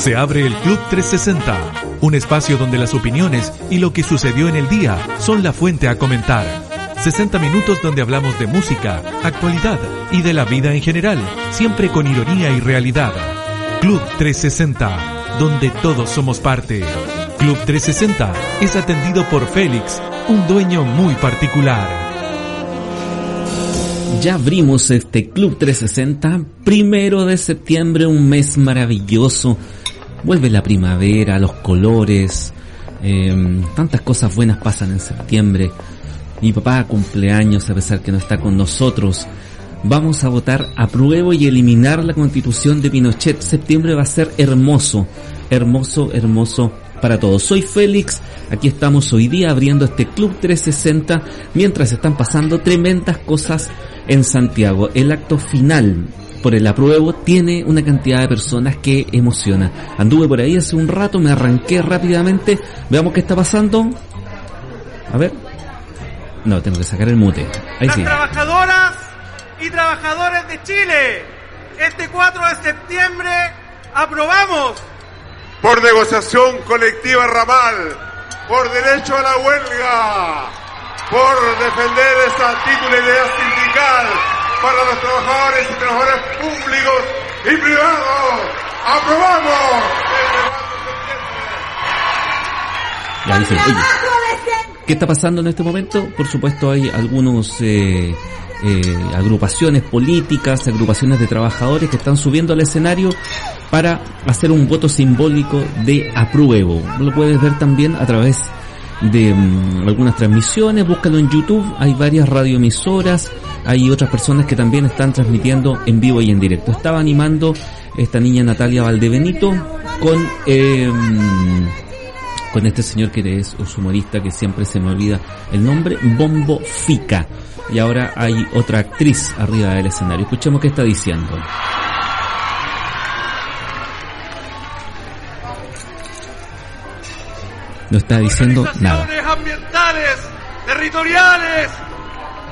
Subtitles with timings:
[0.00, 4.56] Se abre el Club 360, un espacio donde las opiniones y lo que sucedió en
[4.56, 6.46] el día son la fuente a comentar.
[7.02, 9.78] 60 minutos donde hablamos de música, actualidad
[10.10, 11.18] y de la vida en general,
[11.50, 13.12] siempre con ironía y realidad.
[13.82, 16.82] Club 360, donde todos somos parte.
[17.38, 21.86] Club 360 es atendido por Félix, un dueño muy particular.
[24.22, 29.58] Ya abrimos este Club 360, primero de septiembre, un mes maravilloso
[30.22, 32.52] Vuelve la primavera, los colores,
[33.02, 35.70] eh, tantas cosas buenas pasan en septiembre.
[36.42, 39.26] Mi papá cumpleaños a pesar que no está con nosotros.
[39.82, 43.40] Vamos a votar a prueba y eliminar la constitución de Pinochet.
[43.40, 45.06] Septiembre va a ser hermoso,
[45.48, 47.42] hermoso, hermoso para todos.
[47.42, 51.22] Soy Félix, aquí estamos hoy día abriendo este Club 360
[51.54, 53.70] mientras están pasando tremendas cosas
[54.06, 54.90] en Santiago.
[54.92, 56.08] El acto final
[56.42, 59.70] por el apruebo tiene una cantidad de personas que emociona.
[59.98, 62.58] Anduve por ahí hace un rato, me arranqué rápidamente.
[62.88, 63.86] Veamos qué está pasando.
[65.12, 65.32] A ver.
[66.44, 67.46] No, tengo que sacar el mute.
[67.78, 68.02] Ahí Las sí.
[68.02, 68.94] trabajadoras
[69.60, 71.22] y trabajadores de Chile,
[71.78, 73.30] este 4 de septiembre
[73.94, 74.82] aprobamos
[75.60, 77.96] por negociación colectiva ramal,
[78.48, 80.46] por derecho a la huelga,
[81.10, 84.39] por defender esa titularidad sindical para
[85.02, 87.02] los trabajadores y trabajadores públicos
[87.44, 88.40] y privados.
[88.86, 89.84] ¡Aprobamos!
[93.26, 93.74] Ya dice, oye,
[94.86, 96.08] ¿qué está pasando en este momento?
[96.16, 98.14] Por supuesto hay algunos eh,
[98.64, 103.10] eh, agrupaciones políticas, agrupaciones de trabajadores que están subiendo al escenario
[103.70, 106.82] para hacer un voto simbólico de apruebo.
[106.98, 108.38] Lo puedes ver también a través
[109.00, 113.30] de mm, algunas transmisiones, búscalo en YouTube, hay varias radioemisoras,
[113.64, 116.72] hay otras personas que también están transmitiendo en vivo y en directo.
[116.72, 117.54] Estaba animando
[117.96, 119.52] esta niña Natalia Valdebenito
[120.00, 120.90] con eh,
[122.52, 125.20] con este señor que es humorista que siempre se me olvida
[125.52, 127.26] el nombre, Bombo Fica.
[127.72, 130.24] Y ahora hay otra actriz arriba del escenario.
[130.24, 131.38] Escuchemos qué está diciendo.
[137.90, 139.02] No está diciendo nada.
[139.02, 140.16] organizaciones ambientales,
[140.66, 141.70] territoriales,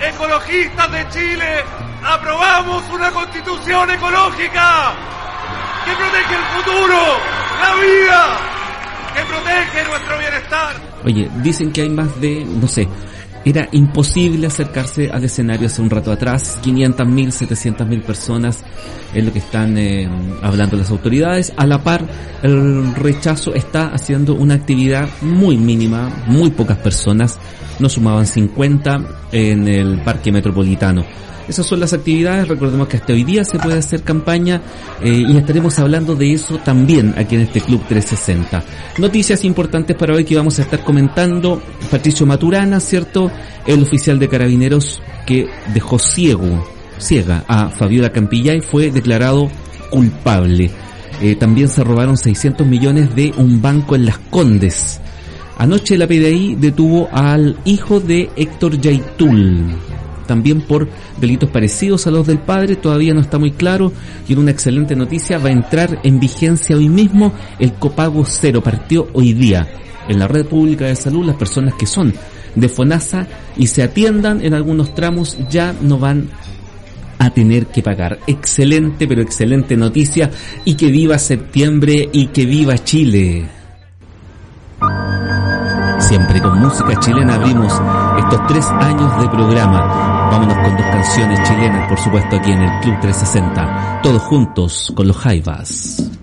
[0.00, 1.64] ecologistas de Chile,
[2.04, 4.94] aprobamos una constitución ecológica
[5.84, 6.98] que protege el futuro,
[7.62, 8.38] la vida,
[9.14, 10.76] que protege nuestro bienestar.
[11.04, 12.88] Oye, dicen que hay más de, no sé,
[13.48, 16.58] era imposible acercarse al escenario hace un rato atrás.
[16.62, 18.64] 500.000, 700.000 personas
[19.14, 20.08] es lo que están eh,
[20.42, 21.52] hablando las autoridades.
[21.56, 22.04] A la par,
[22.42, 27.38] el rechazo está haciendo una actividad muy mínima, muy pocas personas.
[27.78, 31.04] No sumaban 50 en el parque metropolitano.
[31.48, 34.60] Esas son las actividades, recordemos que hasta hoy día se puede hacer campaña
[35.02, 38.62] eh, y estaremos hablando de eso también aquí en este Club 360.
[38.98, 41.62] Noticias importantes para hoy que vamos a estar comentando.
[41.90, 43.30] Patricio Maturana, ¿cierto?
[43.66, 49.48] El oficial de carabineros que dejó ciego, ciega a Fabiola Campillay fue declarado
[49.90, 50.70] culpable.
[51.22, 55.00] Eh, también se robaron 600 millones de un banco en Las Condes.
[55.56, 59.78] Anoche la PDI detuvo al hijo de Héctor Yaitul
[60.28, 60.88] también por
[61.20, 63.92] delitos parecidos a los del padre, todavía no está muy claro
[64.28, 68.62] y en una excelente noticia va a entrar en vigencia hoy mismo el copago cero,
[68.62, 69.66] partió hoy día
[70.08, 72.14] en la red pública de salud las personas que son
[72.54, 76.28] de FONASA y se atiendan en algunos tramos ya no van
[77.18, 78.18] a tener que pagar.
[78.26, 80.30] Excelente, pero excelente noticia
[80.64, 83.48] y que viva septiembre y que viva Chile.
[85.98, 87.72] Siempre con música chilena abrimos
[88.18, 90.17] estos tres años de programa.
[90.30, 94.00] Vámonos con dos canciones chilenas, por supuesto, aquí en el Club 360.
[94.02, 96.17] Todos juntos con los Jaivas.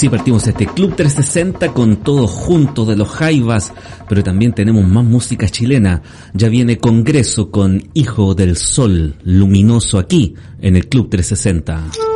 [0.00, 3.70] Así partimos este Club 360 con todos juntos de los Jaivas,
[4.08, 6.00] pero también tenemos más música chilena.
[6.32, 12.09] Ya viene Congreso con Hijo del Sol, luminoso aquí en el Club 360.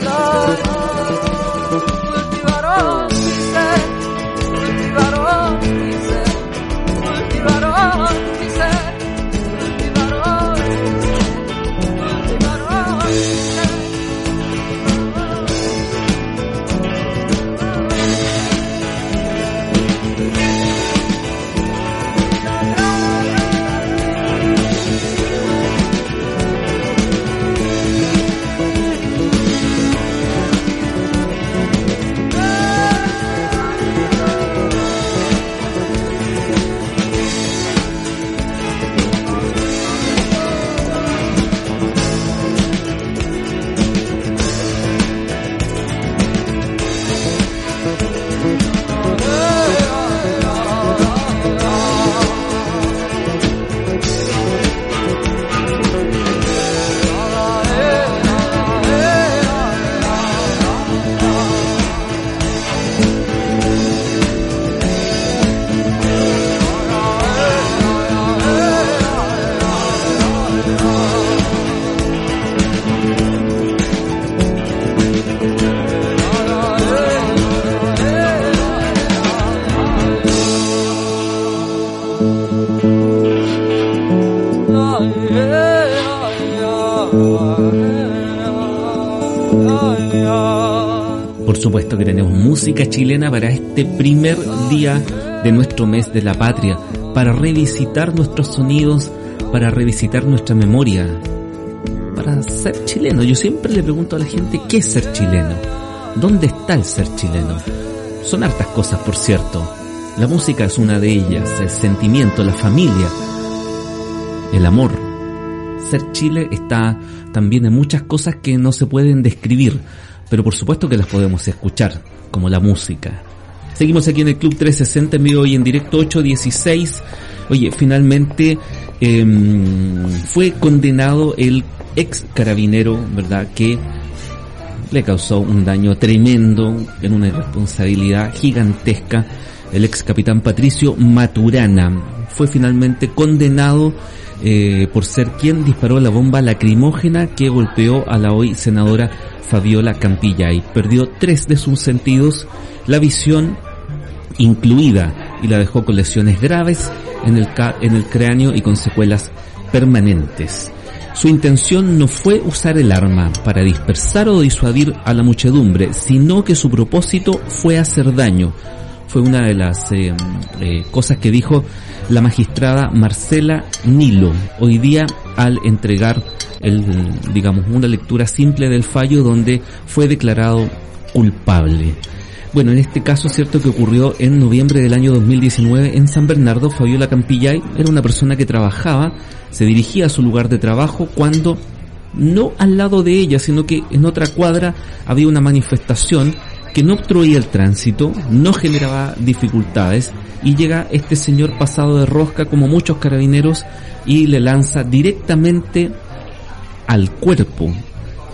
[0.00, 0.71] Lord.
[91.92, 94.38] Supuesto que tenemos música chilena para este primer
[94.70, 94.98] día
[95.44, 96.78] de nuestro mes de la patria,
[97.14, 99.10] para revisitar nuestros sonidos,
[99.50, 101.06] para revisitar nuestra memoria,
[102.16, 103.22] para ser chileno.
[103.22, 105.54] Yo siempre le pregunto a la gente, ¿qué es ser chileno?
[106.16, 107.58] ¿Dónde está el ser chileno?
[108.24, 109.62] Son hartas cosas, por cierto.
[110.18, 113.08] La música es una de ellas, el sentimiento, la familia,
[114.52, 114.92] el amor.
[115.90, 116.98] Ser Chile está
[117.32, 119.78] también en muchas cosas que no se pueden describir,
[120.32, 123.22] pero por supuesto que las podemos escuchar, como la música.
[123.74, 127.02] Seguimos aquí en el Club 360 en vivo hoy en directo 816.
[127.50, 128.56] Oye, finalmente
[128.98, 131.62] em, fue condenado el
[131.96, 133.48] ex carabinero, ¿verdad?
[133.54, 133.78] Que
[134.90, 139.26] le causó un daño tremendo en una irresponsabilidad gigantesca.
[139.70, 143.92] El ex capitán Patricio Maturana fue finalmente condenado
[144.44, 149.10] eh, por ser quien disparó la bomba lacrimógena que golpeó a la hoy senadora
[149.48, 150.62] Fabiola Campillay.
[150.74, 152.46] Perdió tres de sus sentidos,
[152.86, 153.56] la visión
[154.38, 156.90] incluida, y la dejó con lesiones graves
[157.24, 157.48] en el,
[157.80, 159.30] en el cráneo y con secuelas
[159.70, 160.70] permanentes.
[161.14, 166.42] Su intención no fue usar el arma para dispersar o disuadir a la muchedumbre, sino
[166.42, 168.52] que su propósito fue hacer daño.
[169.12, 170.14] Fue una de las eh,
[170.58, 171.62] eh, cosas que dijo
[172.08, 175.04] la magistrada Marcela Nilo hoy día
[175.36, 176.22] al entregar
[176.60, 176.82] el,
[177.34, 180.66] digamos, una lectura simple del fallo donde fue declarado
[181.12, 181.94] culpable.
[182.54, 186.70] Bueno, en este caso cierto que ocurrió en noviembre del año 2019 en San Bernardo.
[186.70, 189.12] Fabiola Campillay era una persona que trabajaba,
[189.50, 191.58] se dirigía a su lugar de trabajo cuando
[192.14, 196.34] no al lado de ella, sino que en otra cuadra había una manifestación
[196.72, 202.46] que no obstruía el tránsito, no generaba dificultades y llega este señor pasado de rosca
[202.46, 203.64] como muchos carabineros
[204.06, 205.92] y le lanza directamente
[206.86, 207.72] al cuerpo,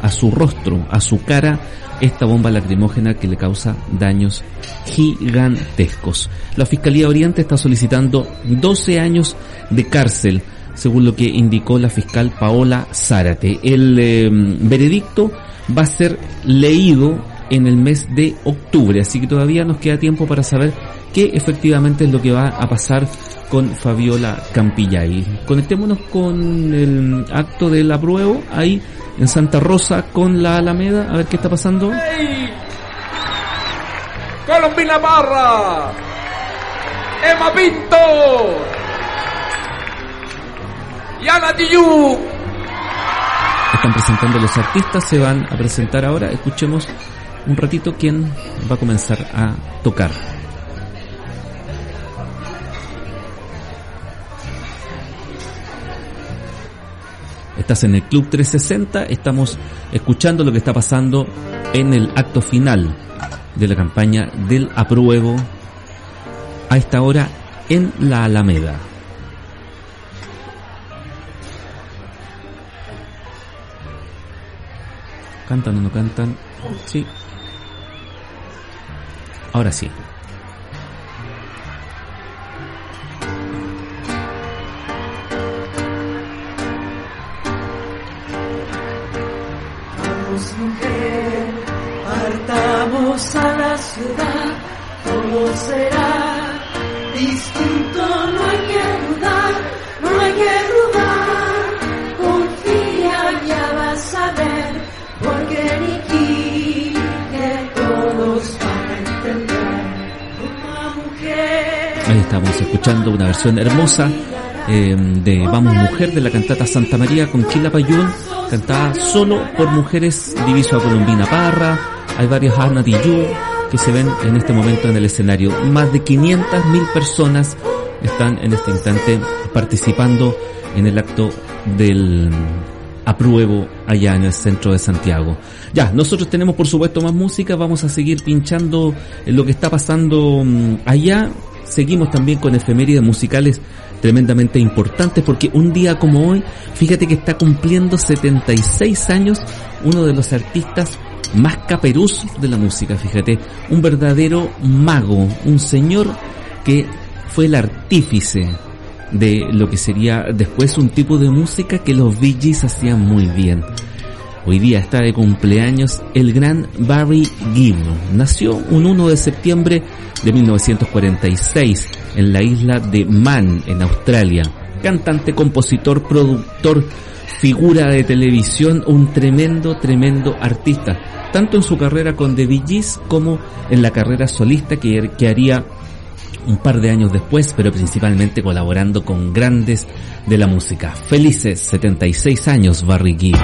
[0.03, 1.61] a su rostro, a su cara,
[2.01, 4.45] esta bomba lacrimógena que le causa daños
[4.87, 6.31] gigantescos.
[6.57, 9.37] La Fiscalía Oriente está solicitando 12 años
[9.71, 10.43] de cárcel,
[10.75, 13.59] según lo que indicó la fiscal Paola Zárate.
[13.65, 15.33] El eh, veredicto
[15.77, 17.19] va a ser leído
[17.51, 20.73] en el mes de octubre, así que todavía nos queda tiempo para saber
[21.13, 23.07] qué efectivamente es lo que va a pasar
[23.49, 25.43] con Fabiola Campillay.
[25.47, 28.81] Conectémonos con el acto del apruebo ahí
[29.19, 31.91] en Santa Rosa con la Alameda, a ver qué está pasando.
[31.93, 32.51] ¡Hey!
[34.47, 35.93] Colombina Barra,
[37.23, 37.97] Emma Pinto
[41.23, 42.19] y Ana Tiyú.
[43.75, 46.31] Están presentando los artistas, se van a presentar ahora.
[46.31, 46.89] Escuchemos
[47.49, 48.31] un ratito quién
[48.71, 50.11] va a comenzar a tocar.
[57.57, 59.59] Estás en el Club 360, estamos
[59.93, 61.27] escuchando lo que está pasando
[61.73, 62.95] en el acto final
[63.57, 65.35] de la campaña del apruebo
[66.71, 67.29] a esta hora
[67.69, 68.79] en la Alameda.
[75.49, 76.37] ¿Cantan o no cantan?
[76.87, 77.07] Sí.
[79.59, 79.91] Ahora sí.
[92.05, 94.57] partamos a la ciudad,
[95.05, 96.63] todo será
[97.15, 97.48] distinto,
[112.09, 114.11] Ahí estamos escuchando una versión hermosa
[114.67, 118.09] eh, de Vamos Mujer de la cantata Santa María con Chila Payún,
[118.51, 121.79] cantada solo por mujeres diviso a Colombina Parra,
[122.17, 125.51] hay varias Ana que se ven en este momento en el escenario.
[125.67, 127.57] Más de 500.000 personas
[128.03, 129.21] están en este instante
[129.53, 130.35] participando
[130.77, 131.29] en el acto
[131.77, 132.31] del
[133.05, 135.37] apruebo allá en el centro de Santiago.
[135.73, 138.95] Ya, nosotros tenemos por supuesto más música, vamos a seguir pinchando
[139.27, 141.31] lo que está pasando mm, allá.
[141.69, 143.61] Seguimos también con efemérides musicales
[144.01, 146.43] tremendamente importantes porque un día como hoy,
[146.75, 149.39] fíjate que está cumpliendo 76 años
[149.85, 150.99] uno de los artistas
[151.35, 153.39] más caperuz de la música, fíjate,
[153.71, 156.09] un verdadero mago, un señor
[156.65, 156.87] que
[157.29, 158.49] fue el artífice
[159.13, 163.65] de lo que sería después un tipo de música que los Gees hacían muy bien.
[164.49, 167.77] Hoy día está de cumpleaños el gran Barry Gibb.
[168.15, 169.83] Nació un 1 de septiembre
[170.23, 174.45] de 1946 en la isla de Man, en Australia.
[174.83, 176.83] Cantante, compositor, productor,
[177.39, 180.99] figura de televisión, un tremendo, tremendo artista,
[181.31, 185.63] tanto en su carrera con The Bee como en la carrera solista que, que haría
[186.47, 189.87] un par de años después, pero principalmente colaborando con grandes
[190.27, 190.93] de la música.
[190.93, 193.37] Felices 76 años, Barry Gibb.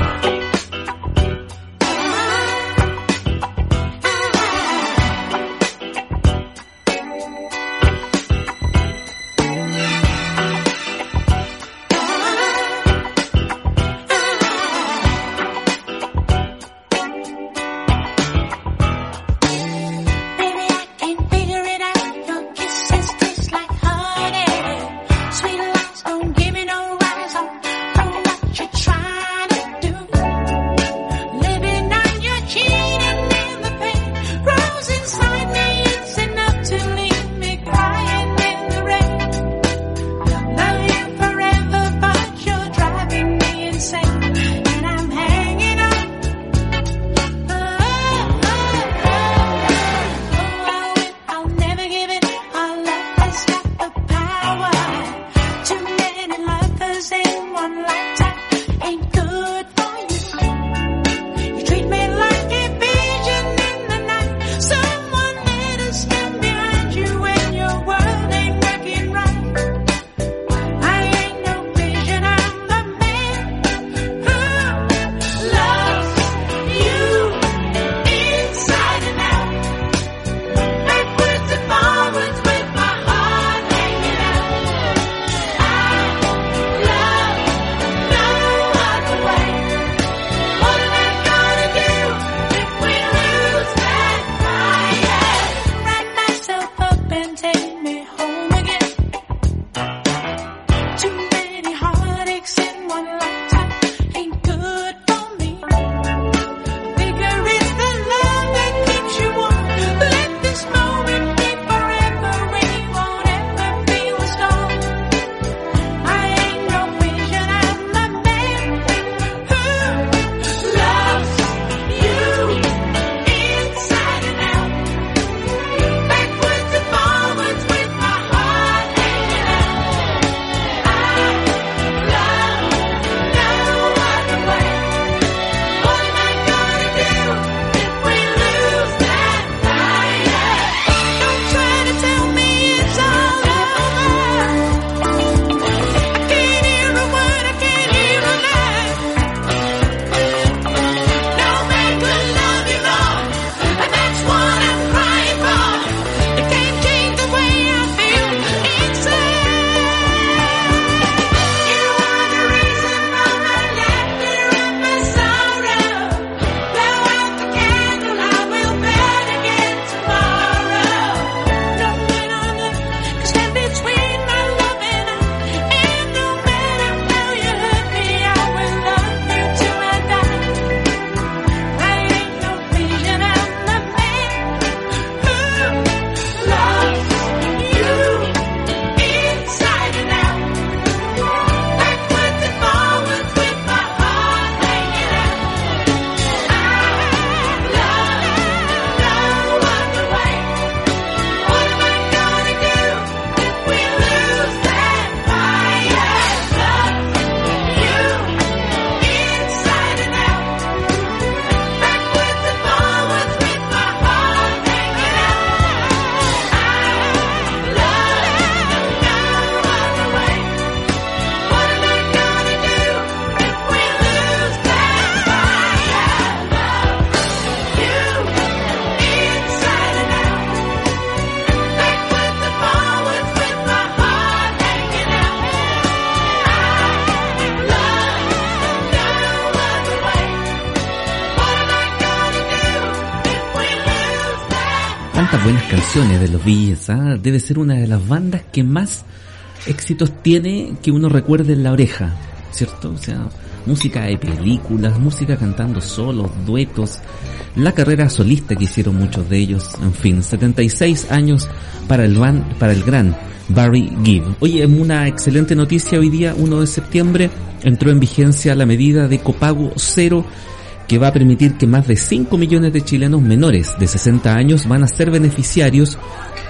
[246.89, 247.17] ¿Ah?
[247.21, 249.05] debe ser una de las bandas que más
[249.67, 252.15] éxitos tiene que uno recuerde en la oreja,
[252.51, 252.91] ¿cierto?
[252.91, 253.29] O sea,
[253.67, 256.99] música de películas, música cantando solos, duetos,
[257.57, 261.49] la carrera solista que hicieron muchos de ellos, en fin, 76 años
[261.89, 263.17] para el, van, para el gran
[263.49, 264.37] Barry Gibb.
[264.41, 267.31] Oye, una excelente noticia hoy día, 1 de septiembre,
[267.63, 270.27] entró en vigencia la medida de copago cero
[270.87, 274.67] que va a permitir que más de 5 millones de chilenos menores de 60 años
[274.69, 275.99] van a ser beneficiarios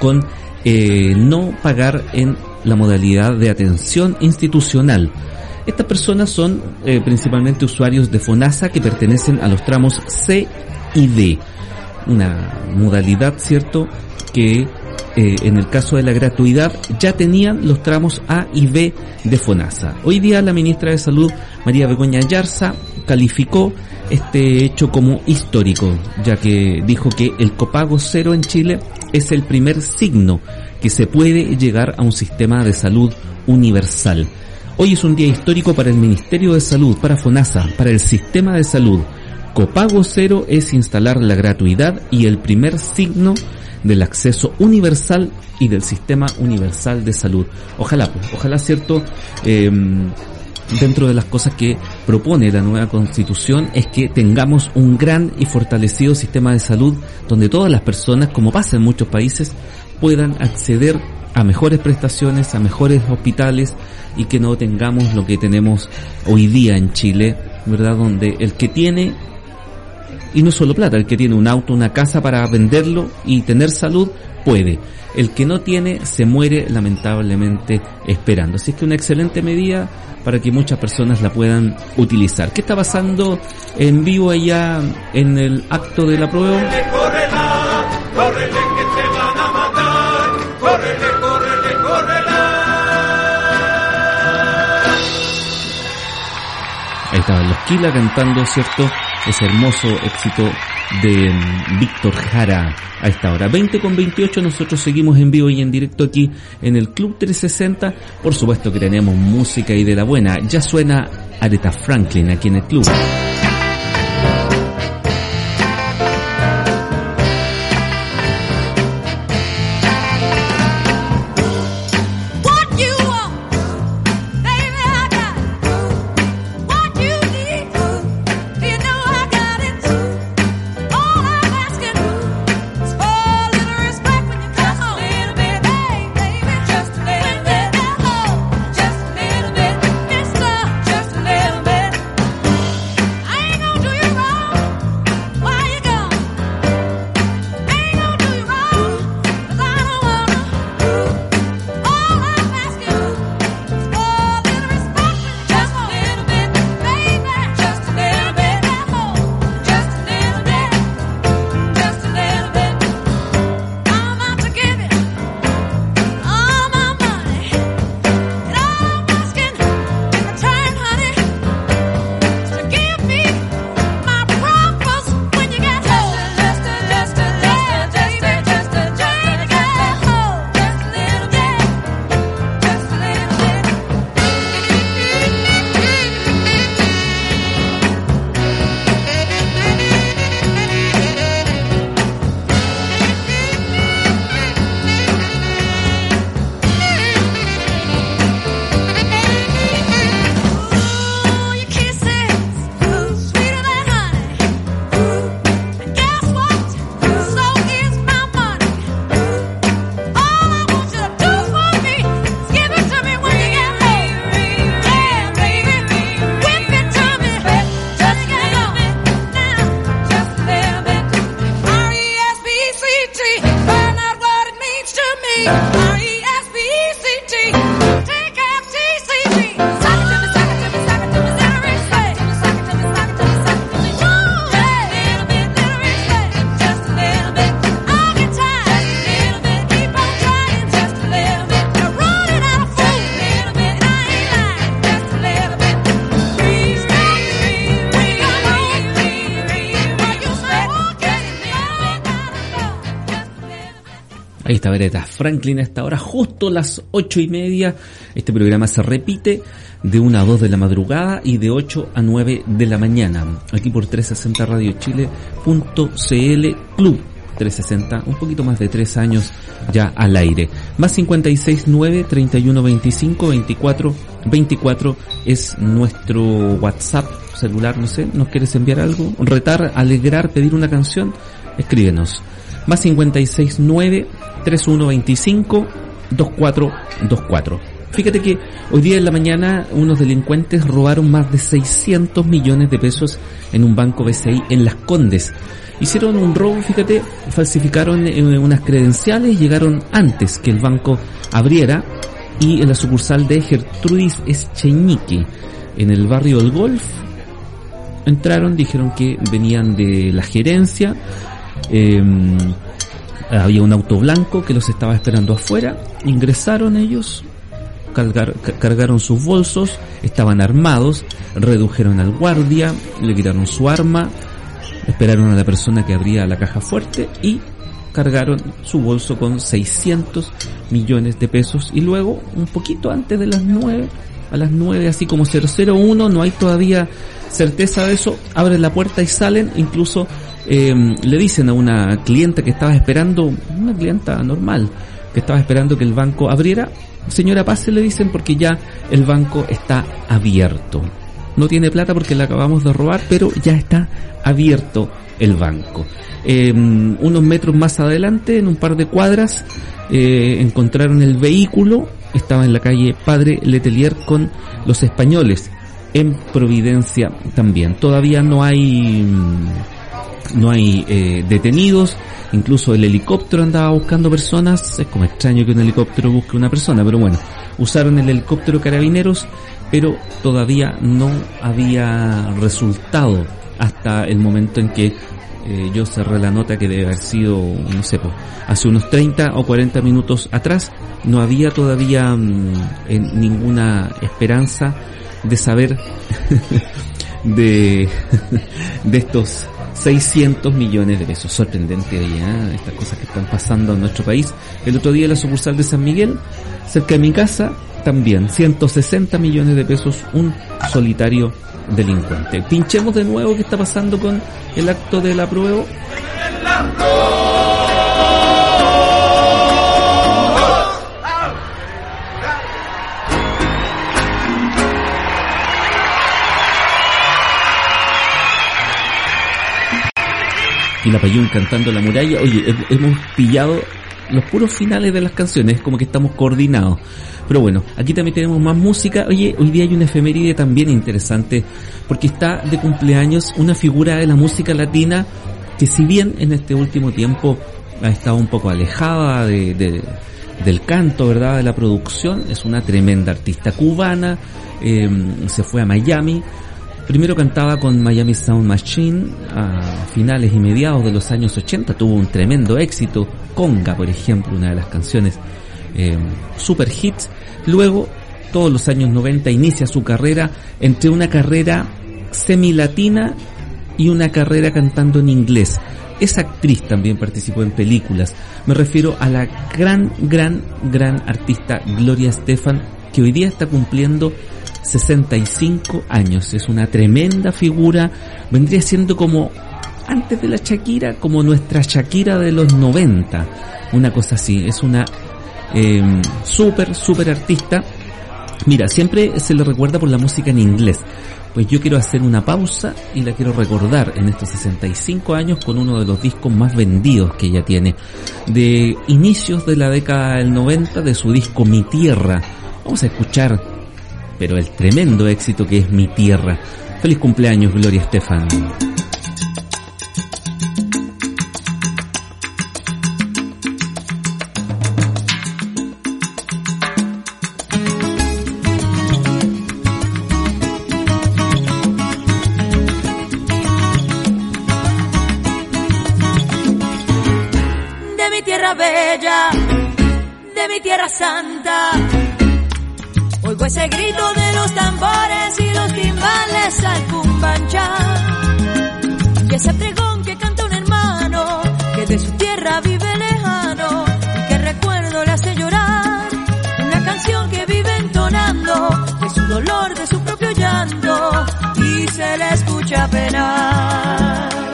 [0.01, 0.25] con
[0.65, 5.11] eh, no pagar en la modalidad de atención institucional.
[5.67, 10.47] Estas personas son eh, principalmente usuarios de FONASA que pertenecen a los tramos C
[10.95, 11.39] y D,
[12.07, 13.89] una modalidad, ¿cierto?,
[14.33, 14.67] que
[15.17, 18.93] eh, en el caso de la gratuidad ya tenían los tramos A y B
[19.23, 19.95] de FONASA.
[20.03, 21.31] Hoy día la ministra de Salud,
[21.65, 22.75] María Begoña Yarza,
[23.07, 23.73] calificó
[24.11, 28.81] este hecho como histórico, ya que dijo que el copago cero en Chile
[29.13, 30.41] es el primer signo
[30.81, 33.13] que se puede llegar a un sistema de salud
[33.47, 34.27] universal.
[34.77, 38.57] Hoy es un día histórico para el Ministerio de Salud, para FONASA, para el sistema
[38.57, 39.01] de salud.
[39.55, 43.35] Copago cero es instalar la gratuidad y el primer signo
[43.85, 47.47] del acceso universal y del sistema universal de salud.
[47.79, 49.03] Ojalá, pues, ojalá cierto,
[49.45, 50.11] em,
[50.81, 55.47] dentro de las cosas que propone la nueva constitución es que tengamos un gran y
[55.47, 56.95] fortalecido sistema de salud
[57.29, 59.53] donde todas las personas, como pasa en muchos países,
[60.01, 61.01] puedan acceder
[61.35, 63.75] a mejores prestaciones, a mejores hospitales
[64.17, 65.89] y que no tengamos lo que tenemos
[66.27, 67.97] hoy día en Chile, ¿verdad?
[67.97, 69.13] Donde el que tiene,
[70.33, 73.71] y no solo plata, el que tiene un auto, una casa para venderlo y tener
[73.71, 74.09] salud,
[74.45, 74.79] puede.
[75.15, 78.57] El que no tiene se muere lamentablemente esperando.
[78.57, 79.89] Así es que una excelente medida
[80.25, 82.53] para que muchas personas la puedan utilizar.
[82.53, 83.39] ¿Qué está pasando
[83.79, 84.81] en vivo allá
[85.13, 86.59] en el acto de la prueba?
[97.11, 98.91] Ahí estaban los Kila cantando, ¿cierto?
[99.29, 100.51] Ese hermoso éxito
[101.03, 101.31] de
[101.79, 103.49] Víctor Jara a esta hora.
[103.49, 106.31] 20 con 28, nosotros seguimos en vivo y en directo aquí
[106.63, 107.95] en el Club 360.
[108.23, 110.39] Por supuesto que tenemos música y de la buena.
[110.49, 111.09] Ya suena
[111.41, 112.85] Aretha Franklin aquí en el club.
[254.75, 257.77] Beretta Franklin a esta hora, justo las ocho y media.
[258.13, 259.41] Este programa se repite
[259.85, 263.25] de 1 a 2 de la madrugada y de 8 a 9 de la mañana.
[263.53, 267.01] Aquí por 360 Radio Chile.cl Club
[267.39, 269.31] 360, un poquito más de 3 años
[269.73, 270.49] ya al aire.
[270.77, 273.95] Más 569 31 25 24
[274.27, 277.07] 24 es nuestro WhatsApp
[277.37, 279.13] celular, no sé, ¿nos quieres enviar algo?
[279.21, 281.15] Retar, alegrar, pedir una canción,
[281.59, 282.23] escríbenos.
[282.67, 284.07] Más 569
[284.45, 285.67] 3125
[286.11, 287.75] 2424.
[287.95, 288.39] Fíjate que
[288.73, 293.19] hoy día en la mañana unos delincuentes robaron más de 600 millones de pesos
[293.53, 295.33] en un banco BCI en Las Condes.
[295.79, 300.99] Hicieron un robo, fíjate, falsificaron eh, unas credenciales, llegaron antes que el banco
[301.33, 301.85] abriera
[302.41, 305.25] y en la sucursal de Gertrudis Escheñique,
[305.77, 306.83] en el barrio del Golf.
[308.07, 310.95] Entraron, dijeron que venían de la gerencia,
[311.71, 312.03] eh,
[313.31, 317.25] había un auto blanco que los estaba esperando afuera, ingresaron ellos,
[317.95, 324.09] cargar- ca- cargaron sus bolsos, estaban armados, redujeron al guardia, le quitaron su arma,
[324.87, 327.41] esperaron a la persona que abría la caja fuerte y
[327.93, 330.31] cargaron su bolso con 600
[330.71, 331.71] millones de pesos.
[331.73, 333.89] Y luego un poquito antes de las 9
[334.35, 336.89] a las 9 así como 001 no hay todavía
[337.31, 340.07] certeza de eso abren la puerta y salen incluso
[340.47, 344.69] eh, le dicen a una clienta que estaba esperando una clienta normal
[345.13, 346.69] que estaba esperando que el banco abriera
[347.09, 348.59] señora pase le dicen porque ya
[348.91, 350.83] el banco está abierto
[351.37, 353.89] no tiene plata porque la acabamos de robar, pero ya está
[354.23, 355.85] abierto el banco.
[356.25, 359.45] Eh, unos metros más adelante, en un par de cuadras,
[359.91, 364.31] eh, encontraron el vehículo, estaba en la calle Padre Letelier con
[364.67, 365.51] los españoles,
[365.93, 367.75] en Providencia también.
[367.75, 371.97] Todavía no hay, mm, no hay eh, detenidos,
[372.33, 376.85] incluso el helicóptero andaba buscando personas, es como extraño que un helicóptero busque una persona,
[376.85, 377.19] pero bueno,
[377.59, 379.27] usaron el helicóptero carabineros,
[379.71, 381.11] pero todavía no
[381.43, 383.25] había resultado
[383.59, 384.95] hasta el momento en que
[385.47, 388.15] eh, yo cerré la nota que debe haber sido, no sé, pues,
[388.47, 390.73] hace unos 30 o 40 minutos atrás,
[391.05, 392.53] no había todavía mm,
[392.89, 394.75] en ninguna esperanza
[395.23, 395.79] de saber
[397.25, 397.89] de,
[398.85, 401.33] de estos 600 millones de pesos.
[401.33, 402.55] Sorprendente ahí, ¿eh?
[402.55, 404.33] estas cosas que están pasando en nuestro país.
[404.65, 406.19] El otro día en la sucursal de San Miguel,
[406.67, 407.53] cerca de mi casa,
[407.85, 410.35] también 160 millones de pesos, un
[410.73, 411.33] solitario
[411.77, 412.43] delincuente.
[412.49, 414.21] Pinchemos de nuevo qué está pasando con
[414.57, 415.67] el acto del apruebo.
[430.85, 432.21] y la Payún cantando la muralla.
[432.21, 433.61] Oye, he- hemos pillado
[434.11, 436.79] los puros finales de las canciones, es como que estamos coordinados.
[437.27, 439.07] Pero bueno, aquí también tenemos más música.
[439.09, 441.43] Oye, hoy día hay una efeméride también interesante,
[441.89, 445.07] porque está de cumpleaños una figura de la música latina
[445.59, 447.39] que si bien en este último tiempo
[447.83, 449.83] ha estado un poco alejada de, de-
[450.45, 451.37] del canto, ¿verdad?
[451.37, 454.19] De la producción, es una tremenda artista cubana,
[454.61, 454.89] eh,
[455.27, 456.21] se fue a Miami,
[456.87, 461.95] Primero cantaba con Miami Sound Machine a finales y mediados de los años 80, tuvo
[461.95, 465.19] un tremendo éxito, Conga por ejemplo, una de las canciones
[465.75, 465.97] eh,
[466.37, 467.09] super hits.
[467.47, 467.89] Luego,
[468.33, 471.67] todos los años 90 inicia su carrera entre una carrera
[472.11, 473.15] semi-latina
[473.79, 475.59] y una carrera cantando en inglés.
[476.01, 478.15] Es actriz también participó en películas.
[478.47, 482.63] Me refiero a la gran, gran, gran artista Gloria Estefan,
[482.95, 484.13] que hoy día está cumpliendo
[484.63, 486.33] 65 años.
[486.33, 487.91] Es una tremenda figura.
[488.31, 489.31] Vendría siendo como,
[489.87, 493.27] antes de la Shakira, como nuestra Shakira de los 90.
[493.73, 494.45] Una cosa así.
[494.47, 494.85] Es una
[495.53, 495.83] eh,
[496.23, 497.63] súper, súper artista.
[498.47, 500.79] Mira, siempre se le recuerda por la música en inglés.
[501.35, 505.59] Pues yo quiero hacer una pausa y la quiero recordar en estos 65 años con
[505.59, 507.75] uno de los discos más vendidos que ella tiene.
[508.29, 512.23] De inicios de la década del 90 de su disco Mi Tierra.
[512.65, 513.41] Vamos a escuchar,
[514.19, 516.39] pero el tremendo éxito que es Mi Tierra.
[516.81, 518.27] Feliz cumpleaños, Gloria Estefan.
[543.45, 547.69] Oigo ese grito de los tambores y los timbales al cumbanchá.
[549.31, 551.43] Y ese pregón que canta un hermano
[551.75, 553.85] que de su tierra vive lejano
[554.17, 556.09] y que recuerdo le hace llorar.
[556.59, 558.71] Una canción que vive entonando
[559.03, 564.54] de su dolor, de su propio llanto y se le escucha penar.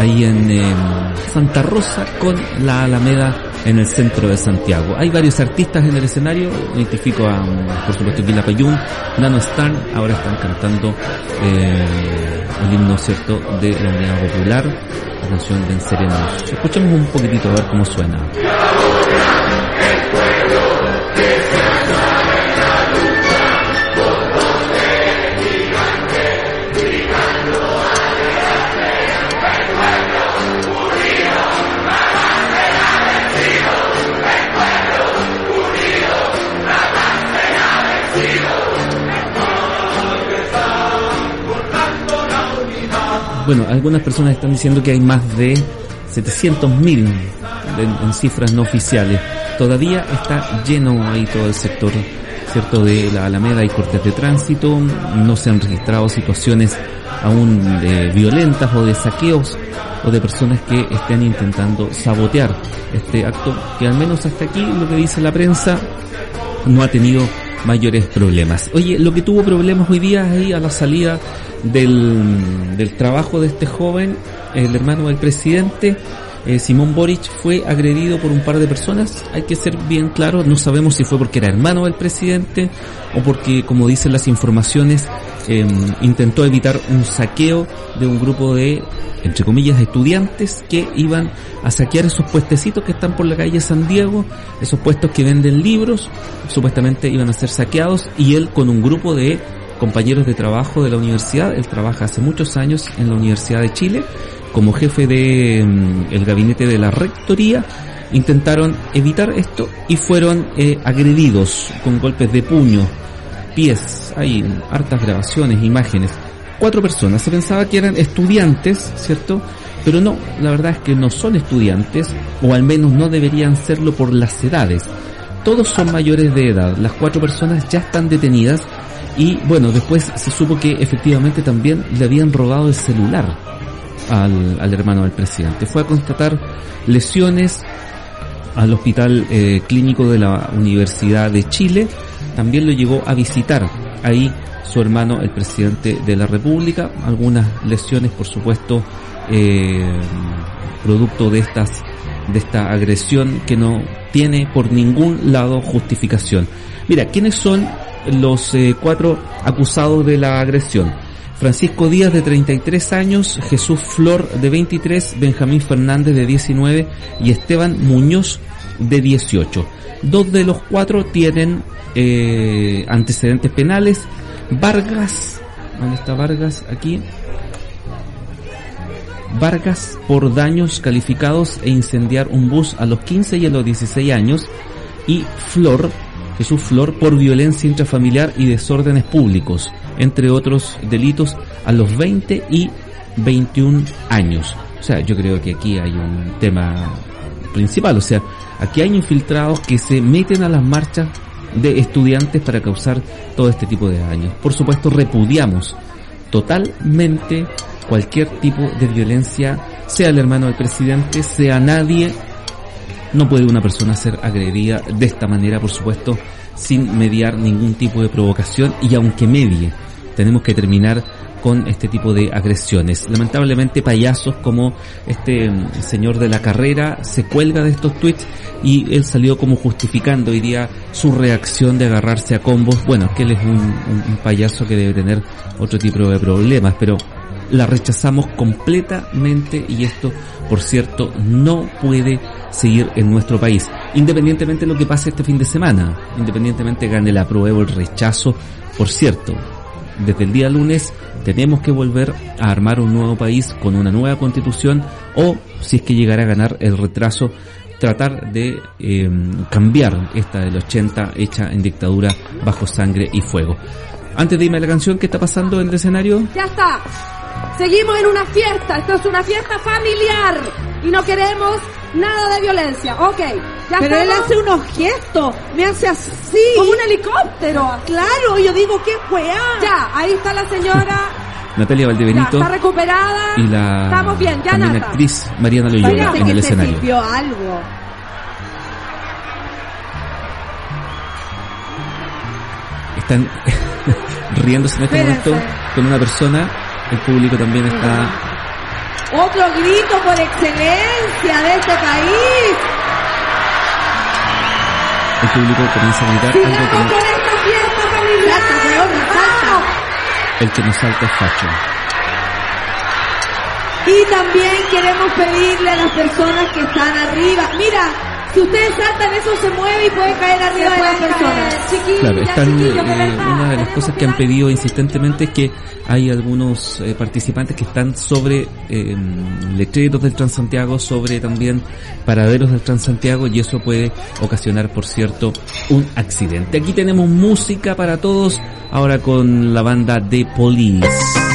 [0.00, 2.34] Ahí en em, Santa Rosa con
[2.64, 3.36] la Alameda
[3.66, 4.94] en el centro de Santiago.
[4.96, 8.74] Hay varios artistas en el escenario, identifico a, mm, por supuesto, Vila Payún,
[9.18, 10.94] Nano Stan, ahora están cantando
[11.42, 14.64] eh, el himno, ¿cierto?, de la Unidad Popular,
[15.22, 16.42] la canción Venceremos.
[16.50, 18.18] Escuchemos un poquitito a ver cómo suena.
[43.50, 45.54] Bueno, algunas personas están diciendo que hay más de
[46.14, 47.12] 700.000
[47.78, 49.20] en, en cifras no oficiales.
[49.58, 51.90] Todavía está lleno ahí todo el sector,
[52.52, 54.78] cierto, de la Alameda y cortes de tránsito.
[54.78, 56.78] No se han registrado situaciones
[57.24, 59.58] aún de violentas o de saqueos
[60.04, 62.54] o de personas que estén intentando sabotear
[62.92, 65.76] este acto que al menos hasta aquí lo que dice la prensa
[66.66, 67.22] no ha tenido
[67.64, 68.70] mayores problemas.
[68.74, 71.18] Oye, lo que tuvo problemas hoy día ahí a la salida
[71.62, 74.16] del, del trabajo de este joven,
[74.54, 75.96] el hermano del presidente,
[76.46, 79.24] eh, Simón Boric fue agredido por un par de personas.
[79.32, 82.70] Hay que ser bien claro, no sabemos si fue porque era hermano del presidente
[83.14, 85.06] o porque, como dicen las informaciones,
[85.48, 85.66] eh,
[86.00, 87.66] intentó evitar un saqueo
[87.98, 88.82] de un grupo de,
[89.22, 91.30] entre comillas, estudiantes que iban
[91.62, 94.24] a saquear esos puestecitos que están por la calle San Diego,
[94.60, 96.08] esos puestos que venden libros,
[96.48, 99.38] supuestamente iban a ser saqueados y él con un grupo de
[99.78, 103.72] compañeros de trabajo de la universidad, él trabaja hace muchos años en la Universidad de
[103.72, 104.04] Chile,
[104.52, 107.64] como jefe de mm, el gabinete de la rectoría,
[108.12, 112.86] intentaron evitar esto y fueron eh, agredidos con golpes de puño,
[113.54, 116.10] pies, hay hartas grabaciones, imágenes.
[116.58, 119.40] Cuatro personas, se pensaba que eran estudiantes, ¿cierto?
[119.84, 122.08] Pero no, la verdad es que no son estudiantes,
[122.42, 124.84] o al menos no deberían serlo por las edades.
[125.44, 128.60] Todos son mayores de edad, las cuatro personas ya están detenidas
[129.16, 133.34] y bueno, después se supo que efectivamente también le habían robado el celular
[134.10, 135.66] al, al hermano del presidente.
[135.66, 136.38] Fue a constatar
[136.86, 137.62] lesiones
[138.54, 141.86] al hospital eh, clínico de la Universidad de Chile.
[142.36, 143.68] También lo llevó a visitar
[144.02, 144.32] ahí
[144.64, 146.90] su hermano, el presidente de la República.
[147.04, 148.82] Algunas lesiones, por supuesto,
[149.30, 150.00] eh,
[150.82, 151.82] producto de estas
[152.32, 153.82] de esta agresión que no
[154.12, 156.46] tiene por ningún lado justificación.
[156.86, 157.66] Mira, ¿quiénes son
[158.20, 160.92] los eh, cuatro acusados de la agresión?
[161.40, 166.86] Francisco Díaz de 33 años, Jesús Flor de 23, Benjamín Fernández de 19
[167.18, 168.40] y Esteban Muñoz
[168.78, 169.66] de 18.
[170.02, 171.62] Dos de los cuatro tienen
[171.94, 174.02] eh, antecedentes penales.
[174.50, 175.40] Vargas,
[175.80, 176.62] ¿dónde está Vargas?
[176.70, 177.00] Aquí.
[179.40, 184.12] Vargas por daños calificados e incendiar un bus a los 15 y a los 16
[184.12, 184.46] años.
[185.06, 185.90] Y Flor,
[186.36, 192.70] Jesús Flor, por violencia intrafamiliar y desórdenes públicos, entre otros delitos, a los 20 y
[193.16, 194.54] 21 años.
[194.78, 196.74] O sea, yo creo que aquí hay un tema
[197.52, 198.22] principal, o sea,
[198.58, 201.08] aquí hay infiltrados que se meten a las marchas
[201.54, 203.00] de estudiantes para causar
[203.36, 204.32] todo este tipo de daños.
[204.42, 205.76] Por supuesto, repudiamos
[206.30, 207.46] totalmente
[207.88, 212.12] cualquier tipo de violencia, sea el hermano del presidente, sea nadie,
[213.12, 216.16] no puede una persona ser agredida de esta manera, por supuesto,
[216.60, 219.72] sin mediar ningún tipo de provocación y aunque medie,
[220.14, 221.02] tenemos que terminar
[221.42, 223.08] con este tipo de agresiones.
[223.08, 224.74] Lamentablemente payasos como
[225.06, 228.26] este mm, señor de la carrera se cuelga de estos tweets
[228.62, 230.54] y él salió como justificando hoy
[230.92, 232.84] su reacción de agarrarse a combos.
[232.84, 235.22] Bueno, que él es un payaso que debe tener
[235.58, 236.98] otro tipo de problemas, pero
[237.50, 240.12] la rechazamos completamente y esto,
[240.48, 242.20] por cierto, no puede
[242.50, 243.68] seguir en nuestro país.
[243.94, 248.34] Independientemente de lo que pase este fin de semana, independientemente gane el apruebo, el rechazo,
[248.76, 249.34] por cierto,
[250.04, 250.92] desde el día lunes
[251.24, 254.82] tenemos que volver a armar un nuevo país con una nueva constitución
[255.14, 257.30] o, si es que llegara a ganar el retraso,
[257.78, 259.10] tratar de eh,
[259.50, 263.56] cambiar esta del 80 hecha en dictadura bajo sangre y fuego.
[264.16, 266.26] Antes de irme a la canción, ¿qué está pasando en el escenario?
[266.34, 266.80] Ya está.
[267.58, 268.78] Seguimos en una fiesta.
[268.78, 270.40] Esto es una fiesta familiar.
[270.82, 271.56] Y no queremos
[271.94, 272.94] nada de violencia.
[273.00, 273.18] Ok.
[273.70, 274.24] Ya Pero él estamos?
[274.26, 276.38] hace unos gestos, me hace así.
[276.56, 277.70] Como un helicóptero.
[277.86, 279.36] Claro, yo digo, qué weá.
[279.62, 281.00] Ya, ahí está la señora.
[281.56, 283.26] Natalia Ya, Valdebenito está recuperada.
[283.36, 284.86] y la Estamos bien, ya Nata.
[284.86, 286.72] actriz Mariana Loyola en que el se escenario.
[286.74, 287.60] sirvió algo.
[292.96, 293.28] Están
[294.44, 295.30] riéndose en este Espérense.
[295.30, 296.50] momento con una persona.
[296.90, 298.08] El público también está
[299.12, 302.56] Otro grito por excelencia de este país.
[305.22, 308.40] el público comienza a gritar algo como con esta fiesta familiar.
[310.40, 311.46] El que nos salta es facho.
[313.86, 317.42] Y también queremos pedirle a las personas que están arriba.
[317.58, 321.56] Mira, si ustedes saltan, eso se mueve y puede caer arriba de las personas.
[322.00, 325.50] Claro, están, eh, una de las cosas que han pedido insistentemente es que
[325.88, 328.96] hay algunos eh, participantes que están sobre eh,
[329.56, 331.62] letreros del Transantiago, sobre también
[332.04, 335.32] paraderos del Transantiago y eso puede ocasionar, por cierto,
[335.70, 336.58] un accidente.
[336.58, 341.29] Aquí tenemos música para todos, ahora con la banda The Police.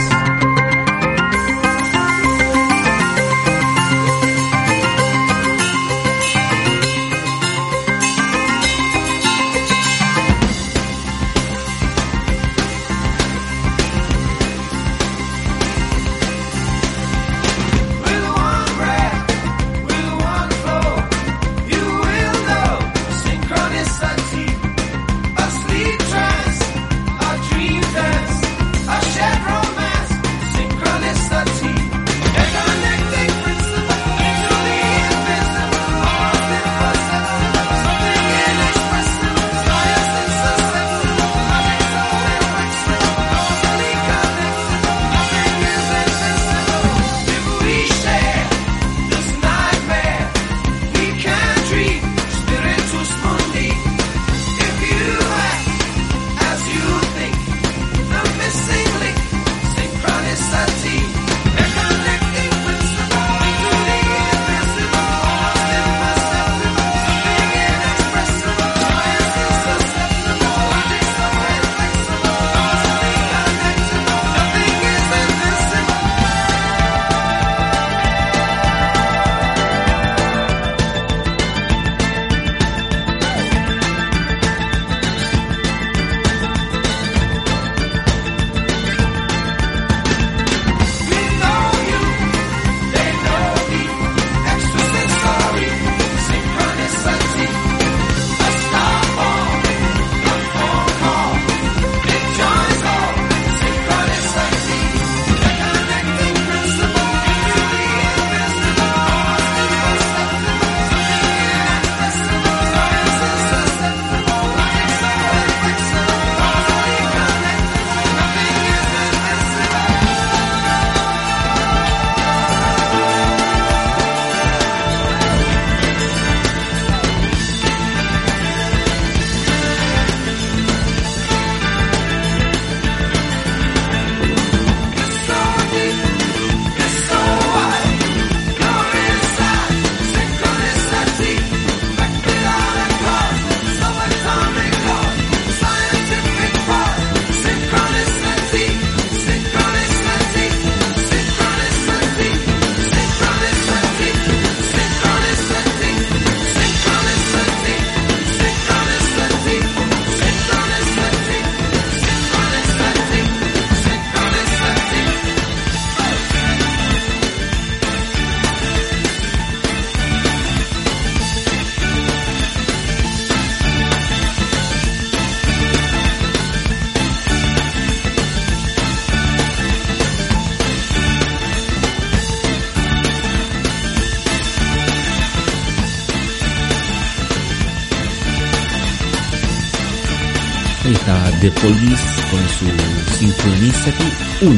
[191.66, 194.04] Con su Synchronicity
[194.44, 194.56] 1.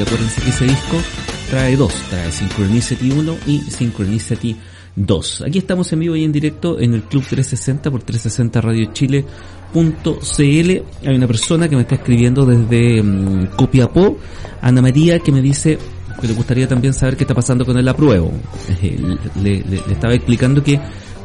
[0.00, 0.96] Recuérdense que ese disco
[1.48, 4.56] trae dos, trae Synchronicity 1 y Synchronicity
[4.96, 5.44] 2.
[5.46, 11.06] Aquí estamos en vivo y en directo en el Club 360 por 360 Radio Chile.cl.
[11.08, 14.18] Hay una persona que me está escribiendo desde mm, Copiapó,
[14.60, 15.78] Ana María, que me dice
[16.20, 18.32] que le gustaría también saber qué está pasando con el apruebo.
[18.82, 18.98] Eh,
[19.40, 20.80] le- le estaba explicando que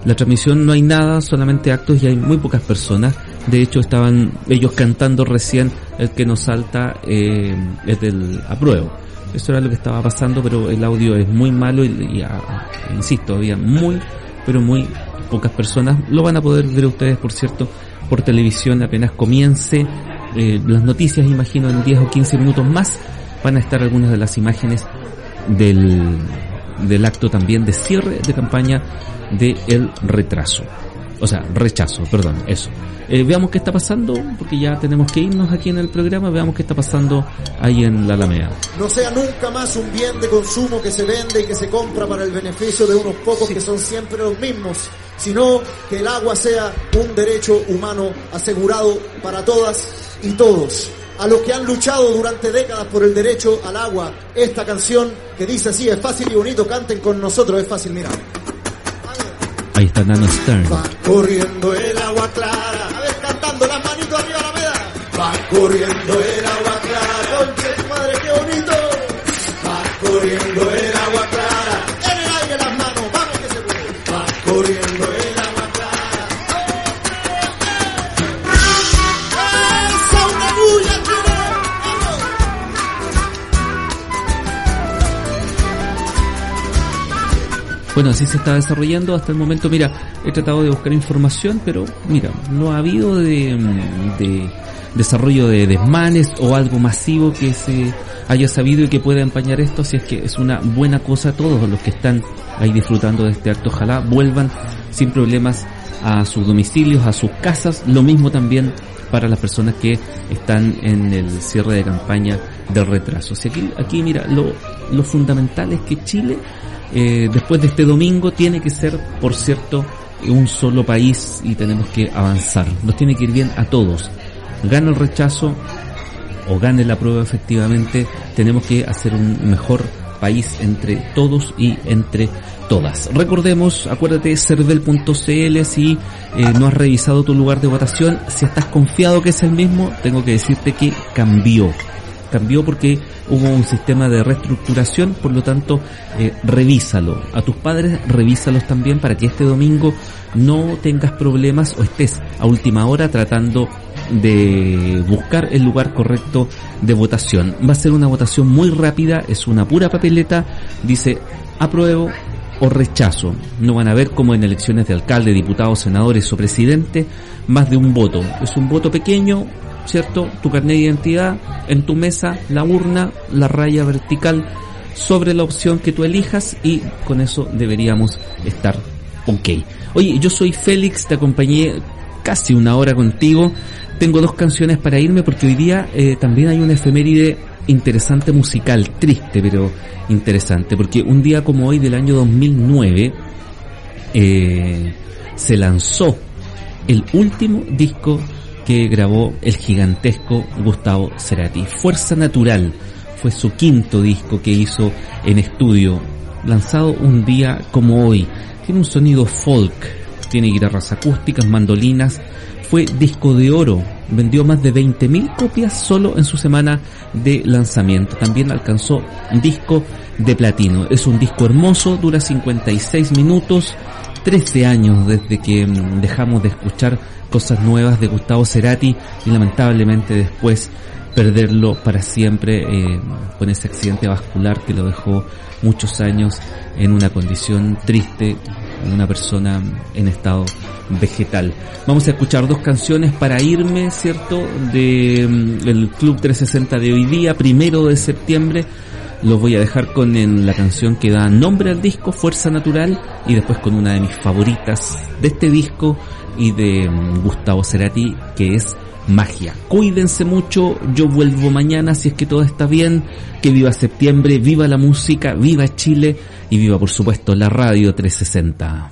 [0.06, 3.16] la transmisión no hay nada, solamente actos y hay muy pocas personas.
[3.48, 8.92] De hecho, estaban ellos cantando recién el que nos salta eh, es del apruebo.
[9.34, 12.68] Eso era lo que estaba pasando, pero el audio es muy malo y, y, ah,
[12.96, 14.00] insisto, había muy,
[14.46, 14.88] pero muy
[15.30, 15.98] pocas personas.
[16.10, 17.68] Lo van a poder ver ustedes, por cierto,
[18.10, 19.86] por televisión apenas comience
[20.36, 23.00] eh, las noticias, imagino en 10 o 15 minutos más
[23.44, 24.86] van a estar algunas de las imágenes
[25.48, 26.18] del,
[26.88, 28.82] del acto también de cierre de campaña
[29.32, 30.64] de el retraso.
[31.26, 32.70] O sea, rechazo, perdón, eso.
[33.10, 36.54] Eh, veamos qué está pasando, porque ya tenemos que irnos aquí en el programa, veamos
[36.54, 37.26] qué está pasando
[37.60, 38.52] ahí en la Alameda.
[38.78, 42.06] no sea nunca más un bien de consumo que se vende y que se compra
[42.06, 44.78] para el beneficio de unos pocos que son siempre los mismos,
[45.18, 50.92] sino que el agua sea un derecho humano asegurado para todas y todos.
[51.18, 55.48] A los que han luchado durante décadas por el derecho al agua, esta canción que
[55.48, 58.12] dice así, es fácil y bonito, canten con nosotros, es fácil, mira.
[59.76, 60.72] Ahí está Nano Stern.
[60.72, 62.88] Va corriendo el agua clara.
[62.96, 64.74] A ver, cantando las manitos arriba la meda.
[65.20, 67.56] Va corriendo el agua clara.
[67.76, 68.74] Tu madre, qué bonito.
[69.68, 70.85] Va corriendo el
[87.96, 89.70] Bueno, así se está desarrollando hasta el momento.
[89.70, 89.90] Mira,
[90.26, 93.58] he tratado de buscar información, pero mira, no ha habido de,
[94.20, 94.52] de
[94.96, 97.94] desarrollo de desmanes o algo masivo que se
[98.28, 99.84] haya sabido y que pueda empañar esto.
[99.84, 101.32] Así es que es una buena cosa.
[101.32, 102.22] Todos los que están
[102.60, 104.52] ahí disfrutando de este acto, ojalá vuelvan
[104.92, 105.66] sin problemas
[106.04, 107.84] a sus domicilios, a sus casas.
[107.88, 108.74] Lo mismo también
[109.10, 109.98] para las personas que
[110.30, 112.38] están en el cierre de campaña
[112.74, 113.34] del retraso.
[113.34, 114.52] O aquí, aquí mira, lo,
[114.92, 116.38] lo fundamental es que Chile
[116.96, 119.86] eh, después de este domingo tiene que ser, por cierto,
[120.28, 122.66] un solo país y tenemos que avanzar.
[122.84, 124.10] Nos tiene que ir bien a todos.
[124.64, 125.54] Gana el rechazo
[126.50, 129.84] o gane la prueba efectivamente, tenemos que hacer un mejor
[130.20, 132.30] país entre todos y entre
[132.70, 133.10] todas.
[133.14, 135.98] Recordemos, acuérdate, cervel.cl si
[136.38, 139.92] eh, no has revisado tu lugar de votación, si estás confiado que es el mismo,
[140.02, 141.72] tengo que decirte que cambió.
[142.32, 143.00] Cambió porque
[143.30, 145.80] hubo un sistema de reestructuración, por lo tanto,
[146.18, 147.22] eh, revísalo.
[147.34, 149.94] A tus padres, revísalos también para que este domingo
[150.36, 153.68] no tengas problemas o estés a última hora tratando
[154.12, 156.48] de buscar el lugar correcto
[156.82, 157.56] de votación.
[157.68, 160.46] Va a ser una votación muy rápida, es una pura papeleta,
[160.84, 161.18] dice
[161.60, 162.10] apruebo
[162.60, 163.34] o rechazo.
[163.60, 167.06] No van a ver como en elecciones de alcalde, diputados, senadores o presidente,
[167.48, 168.22] más de un voto.
[168.42, 169.46] Es un voto pequeño,
[169.86, 170.30] ¿cierto?
[170.42, 174.46] Tu carnet de identidad, en tu mesa, la urna, la raya vertical
[174.94, 178.78] sobre la opción que tú elijas y con eso deberíamos estar
[179.28, 179.50] ok.
[179.94, 181.76] Oye, yo soy Félix, te acompañé
[182.24, 183.52] casi una hora contigo.
[184.00, 188.90] Tengo dos canciones para irme porque hoy día eh, también hay una efeméride interesante musical,
[189.00, 189.72] triste pero
[190.10, 193.14] interesante, porque un día como hoy del año 2009
[194.14, 194.94] eh,
[195.36, 196.18] se lanzó
[196.88, 198.20] el último disco
[198.66, 201.66] que grabó el gigantesco Gustavo Cerati.
[201.66, 202.74] Fuerza Natural
[203.22, 204.92] fue su quinto disco que hizo
[205.24, 206.00] en estudio,
[206.44, 208.28] lanzado un día como hoy.
[208.66, 209.74] Tiene un sonido folk,
[210.30, 212.20] tiene guitarras acústicas, mandolinas,
[212.70, 216.82] fue disco de oro, vendió más de 20.000 copias solo en su semana
[217.14, 218.16] de lanzamiento.
[218.16, 219.02] También alcanzó
[219.42, 219.84] disco
[220.18, 220.88] de platino.
[220.90, 223.76] Es un disco hermoso, dura 56 minutos,
[224.26, 226.98] 13 años desde que mm, dejamos de escuchar
[227.30, 230.72] cosas nuevas de Gustavo Cerati y lamentablemente después
[231.14, 233.00] perderlo para siempre eh,
[233.38, 235.24] con ese accidente vascular que lo dejó
[235.62, 236.40] muchos años
[236.76, 238.36] en una condición triste,
[238.92, 239.62] una persona
[239.94, 240.44] en estado
[240.90, 241.54] vegetal.
[241.86, 244.42] Vamos a escuchar dos canciones para irme, ¿cierto?
[244.74, 248.66] De mm, Club 360 de hoy día, primero de septiembre.
[249.24, 250.14] Los voy a dejar con
[250.46, 254.16] la canción que da nombre al disco, Fuerza Natural, y después con una de mis
[254.18, 255.98] favoritas de este disco
[256.38, 258.76] y de mm, Gustavo Cerati, que es
[259.08, 259.54] Magia.
[259.68, 263.04] Cuídense mucho, yo vuelvo mañana si es que todo está bien,
[263.42, 266.18] que viva septiembre, viva la música, viva Chile
[266.50, 268.92] y viva por supuesto la radio 360.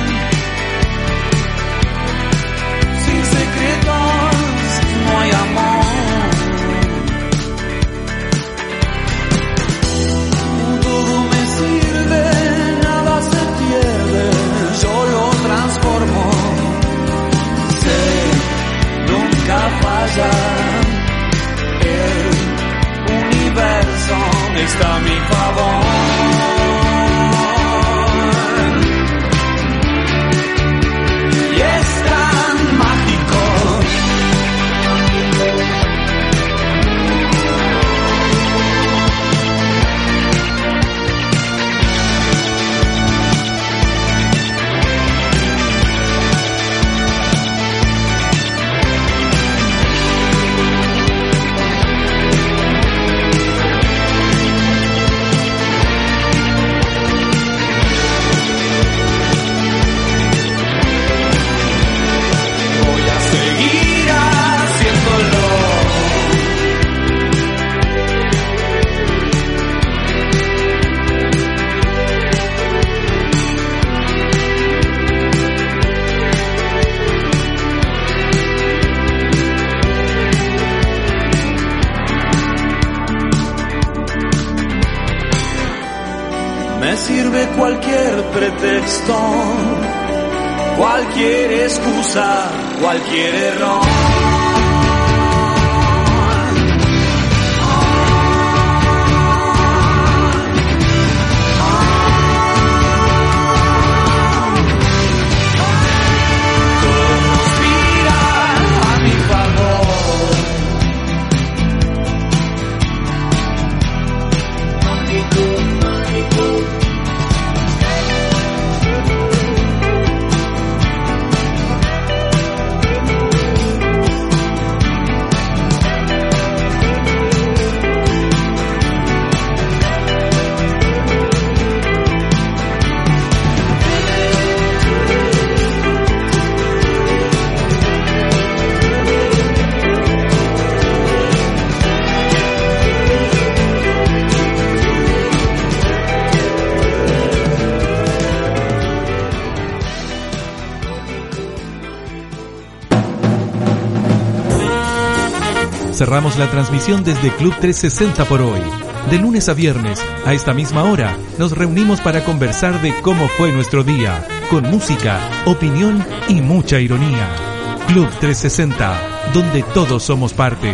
[20.01, 20.31] Falla.
[21.81, 24.15] El universo
[24.55, 26.30] está a mi favor.
[87.57, 89.17] Cualquier pretexto,
[90.77, 92.49] cualquier excusa,
[92.81, 94.30] cualquier error.
[156.01, 158.59] Cerramos la transmisión desde Club 360 por hoy.
[159.11, 163.51] De lunes a viernes, a esta misma hora, nos reunimos para conversar de cómo fue
[163.51, 167.29] nuestro día, con música, opinión y mucha ironía.
[167.85, 170.73] Club 360, donde todos somos parte.